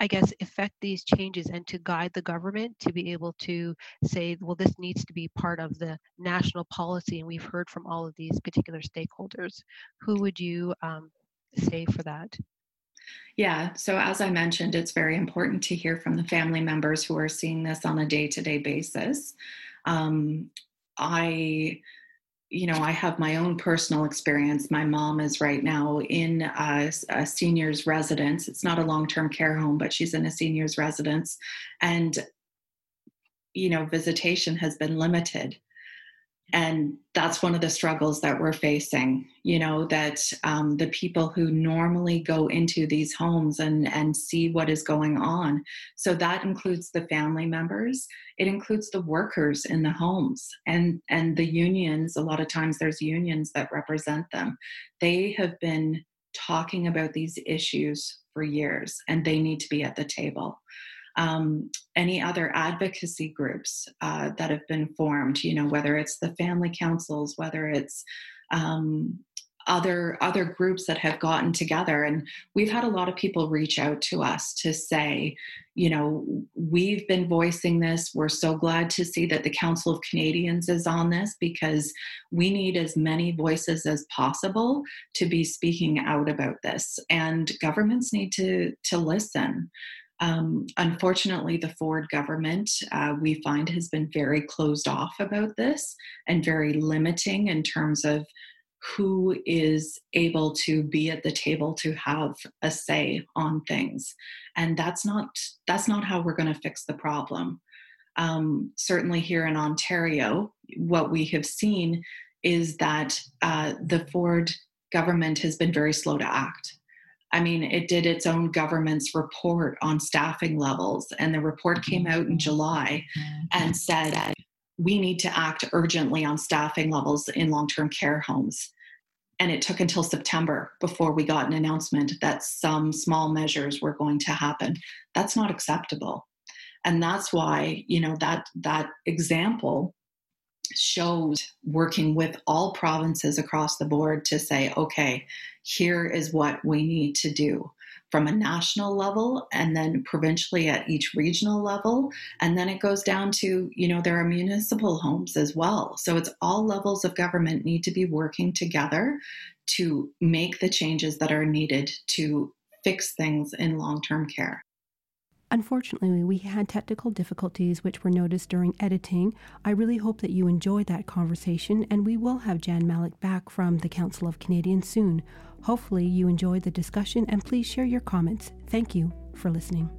I 0.00 0.06
guess 0.06 0.32
affect 0.40 0.74
these 0.80 1.04
changes 1.04 1.50
and 1.50 1.66
to 1.66 1.78
guide 1.78 2.12
the 2.14 2.22
government 2.22 2.74
to 2.80 2.92
be 2.92 3.12
able 3.12 3.34
to 3.40 3.74
say, 4.02 4.38
well, 4.40 4.54
this 4.54 4.78
needs 4.78 5.04
to 5.04 5.12
be 5.12 5.28
part 5.36 5.60
of 5.60 5.78
the 5.78 5.98
national 6.18 6.64
policy. 6.72 7.18
And 7.18 7.28
we've 7.28 7.44
heard 7.44 7.68
from 7.68 7.86
all 7.86 8.06
of 8.06 8.14
these 8.16 8.40
particular 8.40 8.80
stakeholders. 8.80 9.60
Who 10.00 10.18
would 10.20 10.40
you 10.40 10.74
um, 10.82 11.10
say 11.54 11.84
for 11.84 12.02
that? 12.04 12.34
Yeah, 13.36 13.74
so 13.74 13.98
as 13.98 14.22
I 14.22 14.30
mentioned, 14.30 14.74
it's 14.74 14.92
very 14.92 15.16
important 15.16 15.62
to 15.64 15.74
hear 15.74 15.98
from 15.98 16.16
the 16.16 16.24
family 16.24 16.60
members 16.60 17.04
who 17.04 17.18
are 17.18 17.28
seeing 17.28 17.62
this 17.62 17.84
on 17.84 17.98
a 17.98 18.06
day 18.06 18.26
to 18.28 18.40
day 18.40 18.58
basis. 18.58 19.34
Um, 19.84 20.50
I 20.96 21.80
you 22.50 22.66
know, 22.66 22.80
I 22.80 22.90
have 22.90 23.20
my 23.20 23.36
own 23.36 23.56
personal 23.56 24.04
experience. 24.04 24.72
My 24.72 24.84
mom 24.84 25.20
is 25.20 25.40
right 25.40 25.62
now 25.62 26.00
in 26.00 26.42
a, 26.42 26.90
a 27.08 27.24
senior's 27.24 27.86
residence. 27.86 28.48
It's 28.48 28.64
not 28.64 28.80
a 28.80 28.84
long 28.84 29.06
term 29.06 29.28
care 29.28 29.56
home, 29.56 29.78
but 29.78 29.92
she's 29.92 30.14
in 30.14 30.26
a 30.26 30.30
senior's 30.30 30.76
residence. 30.76 31.38
And, 31.80 32.18
you 33.54 33.70
know, 33.70 33.86
visitation 33.86 34.56
has 34.56 34.76
been 34.76 34.98
limited 34.98 35.56
and 36.52 36.94
that's 37.14 37.42
one 37.42 37.54
of 37.54 37.60
the 37.60 37.70
struggles 37.70 38.20
that 38.20 38.40
we're 38.40 38.52
facing 38.52 39.26
you 39.42 39.58
know 39.58 39.86
that 39.86 40.20
um, 40.44 40.76
the 40.76 40.88
people 40.88 41.28
who 41.28 41.50
normally 41.50 42.20
go 42.20 42.46
into 42.48 42.86
these 42.86 43.14
homes 43.14 43.58
and 43.58 43.88
and 43.92 44.16
see 44.16 44.50
what 44.50 44.68
is 44.68 44.82
going 44.82 45.16
on. 45.18 45.62
So 45.96 46.14
that 46.14 46.44
includes 46.44 46.90
the 46.90 47.06
family 47.08 47.46
members. 47.46 48.06
It 48.38 48.48
includes 48.48 48.90
the 48.90 49.00
workers 49.00 49.64
in 49.64 49.82
the 49.82 49.92
homes 49.92 50.48
and 50.66 51.00
and 51.08 51.36
the 51.36 51.46
unions. 51.46 52.16
A 52.16 52.22
lot 52.22 52.40
of 52.40 52.48
times 52.48 52.78
there's 52.78 53.00
unions 53.00 53.50
that 53.54 53.72
represent 53.72 54.26
them. 54.32 54.58
They 55.00 55.34
have 55.38 55.58
been 55.60 56.04
talking 56.34 56.86
about 56.86 57.12
these 57.12 57.38
issues 57.46 58.18
for 58.34 58.42
years 58.42 58.96
and 59.08 59.24
they 59.24 59.40
need 59.40 59.58
to 59.60 59.68
be 59.68 59.82
at 59.82 59.96
the 59.96 60.04
table 60.04 60.60
um, 61.16 61.70
any 61.96 62.20
other 62.20 62.50
advocacy 62.54 63.28
groups 63.28 63.88
uh, 64.00 64.30
that 64.38 64.50
have 64.50 64.66
been 64.68 64.88
formed, 64.96 65.42
you 65.42 65.54
know, 65.54 65.66
whether 65.66 65.96
it's 65.96 66.18
the 66.18 66.34
family 66.36 66.72
councils, 66.76 67.34
whether 67.36 67.68
it's 67.68 68.04
um, 68.52 69.18
other 69.66 70.16
other 70.20 70.44
groups 70.44 70.86
that 70.86 70.98
have 70.98 71.20
gotten 71.20 71.52
together. 71.52 72.04
And 72.04 72.26
we've 72.54 72.70
had 72.70 72.84
a 72.84 72.88
lot 72.88 73.08
of 73.08 73.16
people 73.16 73.48
reach 73.48 73.78
out 73.78 74.00
to 74.02 74.22
us 74.22 74.54
to 74.54 74.72
say 74.72 75.36
you 75.76 75.88
know 75.88 76.26
we've 76.54 77.06
been 77.08 77.28
voicing 77.28 77.80
this. 77.80 78.10
We're 78.14 78.28
so 78.28 78.56
glad 78.56 78.90
to 78.90 79.04
see 79.04 79.26
that 79.26 79.44
the 79.44 79.50
council 79.50 79.94
of 79.94 80.02
canadians 80.08 80.68
is 80.68 80.86
on 80.86 81.10
this 81.10 81.36
because 81.40 81.92
we 82.30 82.50
need 82.50 82.76
as 82.76 82.96
many 82.96 83.32
voices 83.32 83.86
as 83.86 84.04
possible 84.14 84.82
to 85.14 85.26
be 85.26 85.44
speaking 85.44 86.00
out 86.00 86.28
about 86.28 86.56
this. 86.62 86.98
And 87.08 87.50
governments 87.60 88.12
need 88.12 88.32
to 88.32 88.72
to 88.84 88.98
listen 88.98 89.70
um, 90.20 90.66
unfortunately, 90.76 91.56
the 91.56 91.74
Ford 91.78 92.06
government, 92.10 92.70
uh, 92.92 93.14
we 93.20 93.40
find, 93.42 93.68
has 93.70 93.88
been 93.88 94.10
very 94.12 94.42
closed 94.42 94.86
off 94.86 95.14
about 95.18 95.56
this 95.56 95.96
and 96.28 96.44
very 96.44 96.74
limiting 96.74 97.48
in 97.48 97.62
terms 97.62 98.04
of 98.04 98.26
who 98.96 99.36
is 99.46 99.98
able 100.14 100.52
to 100.52 100.82
be 100.82 101.10
at 101.10 101.22
the 101.22 101.32
table 101.32 101.74
to 101.74 101.92
have 101.94 102.34
a 102.62 102.70
say 102.70 103.24
on 103.36 103.62
things. 103.62 104.14
And 104.56 104.76
that's 104.76 105.04
not 105.04 105.28
that's 105.66 105.88
not 105.88 106.04
how 106.04 106.20
we're 106.20 106.34
going 106.36 106.52
to 106.52 106.60
fix 106.60 106.84
the 106.84 106.94
problem. 106.94 107.60
Um, 108.16 108.72
certainly 108.76 109.20
here 109.20 109.46
in 109.46 109.56
ontario 109.56 110.52
what 110.76 111.10
we 111.10 111.24
have 111.26 111.46
seen 111.46 112.02
is 112.42 112.76
that 112.78 113.20
uh, 113.40 113.74
the 113.84 114.04
ford 114.06 114.50
government 114.92 115.38
has 115.38 115.56
been 115.56 115.72
very 115.72 115.92
slow 115.92 116.18
to 116.18 116.26
act 116.26 116.79
I 117.32 117.40
mean, 117.40 117.62
it 117.62 117.88
did 117.88 118.06
its 118.06 118.26
own 118.26 118.50
government's 118.50 119.14
report 119.14 119.78
on 119.82 120.00
staffing 120.00 120.58
levels, 120.58 121.12
and 121.18 121.34
the 121.34 121.40
report 121.40 121.78
mm-hmm. 121.78 121.90
came 121.90 122.06
out 122.06 122.26
in 122.26 122.38
July 122.38 123.04
mm-hmm. 123.16 123.44
and 123.52 123.76
said 123.76 124.34
we 124.78 124.98
need 124.98 125.18
to 125.20 125.38
act 125.38 125.64
urgently 125.72 126.24
on 126.24 126.38
staffing 126.38 126.90
levels 126.90 127.28
in 127.28 127.50
long 127.50 127.68
term 127.68 127.88
care 127.88 128.20
homes. 128.20 128.72
And 129.38 129.50
it 129.50 129.62
took 129.62 129.80
until 129.80 130.02
September 130.02 130.72
before 130.80 131.12
we 131.12 131.24
got 131.24 131.46
an 131.46 131.54
announcement 131.54 132.12
that 132.20 132.42
some 132.42 132.92
small 132.92 133.30
measures 133.30 133.80
were 133.80 133.94
going 133.94 134.18
to 134.20 134.32
happen. 134.32 134.76
That's 135.14 135.34
not 135.34 135.50
acceptable. 135.50 136.26
And 136.84 137.02
that's 137.02 137.32
why, 137.32 137.84
you 137.88 138.00
know, 138.00 138.16
that 138.20 138.46
that 138.56 138.88
example 139.06 139.94
shows 140.72 141.52
working 141.64 142.14
with 142.14 142.40
all 142.46 142.72
provinces 142.72 143.38
across 143.38 143.76
the 143.76 143.84
board 143.84 144.24
to 144.26 144.38
say, 144.38 144.72
okay, 144.76 145.26
here 145.62 146.06
is 146.06 146.32
what 146.32 146.64
we 146.64 146.86
need 146.86 147.14
to 147.16 147.30
do 147.30 147.70
from 148.10 148.26
a 148.26 148.32
national 148.32 148.96
level 148.96 149.46
and 149.52 149.76
then 149.76 150.02
provincially 150.04 150.68
at 150.68 150.88
each 150.88 151.12
regional 151.14 151.62
level. 151.62 152.10
And 152.40 152.58
then 152.58 152.68
it 152.68 152.80
goes 152.80 153.02
down 153.02 153.30
to 153.32 153.70
you 153.74 153.88
know 153.88 154.00
there 154.00 154.18
are 154.18 154.24
municipal 154.24 154.98
homes 154.98 155.36
as 155.36 155.54
well. 155.54 155.96
So 155.96 156.16
it's 156.16 156.30
all 156.40 156.66
levels 156.66 157.04
of 157.04 157.14
government 157.14 157.64
need 157.64 157.84
to 157.84 157.90
be 157.90 158.06
working 158.06 158.52
together 158.52 159.18
to 159.76 160.10
make 160.20 160.58
the 160.58 160.68
changes 160.68 161.18
that 161.18 161.32
are 161.32 161.46
needed 161.46 161.90
to 162.08 162.52
fix 162.82 163.12
things 163.14 163.52
in 163.52 163.78
long-term 163.78 164.26
care 164.26 164.64
Unfortunately, 165.52 166.22
we 166.22 166.38
had 166.38 166.68
technical 166.68 167.10
difficulties 167.10 167.82
which 167.82 168.04
were 168.04 168.10
noticed 168.10 168.48
during 168.48 168.74
editing. 168.78 169.34
I 169.64 169.70
really 169.70 169.96
hope 169.96 170.20
that 170.20 170.30
you 170.30 170.46
enjoyed 170.46 170.86
that 170.86 171.06
conversation, 171.06 171.86
and 171.90 172.06
we 172.06 172.16
will 172.16 172.38
have 172.38 172.60
Jan 172.60 172.86
Malek 172.86 173.18
back 173.20 173.50
from 173.50 173.78
the 173.78 173.88
Council 173.88 174.28
of 174.28 174.38
Canadians 174.38 174.88
soon. 174.88 175.22
Hopefully, 175.62 176.06
you 176.06 176.28
enjoyed 176.28 176.62
the 176.62 176.70
discussion, 176.70 177.26
and 177.28 177.44
please 177.44 177.66
share 177.66 177.84
your 177.84 178.00
comments. 178.00 178.52
Thank 178.68 178.94
you 178.94 179.12
for 179.34 179.50
listening. 179.50 179.90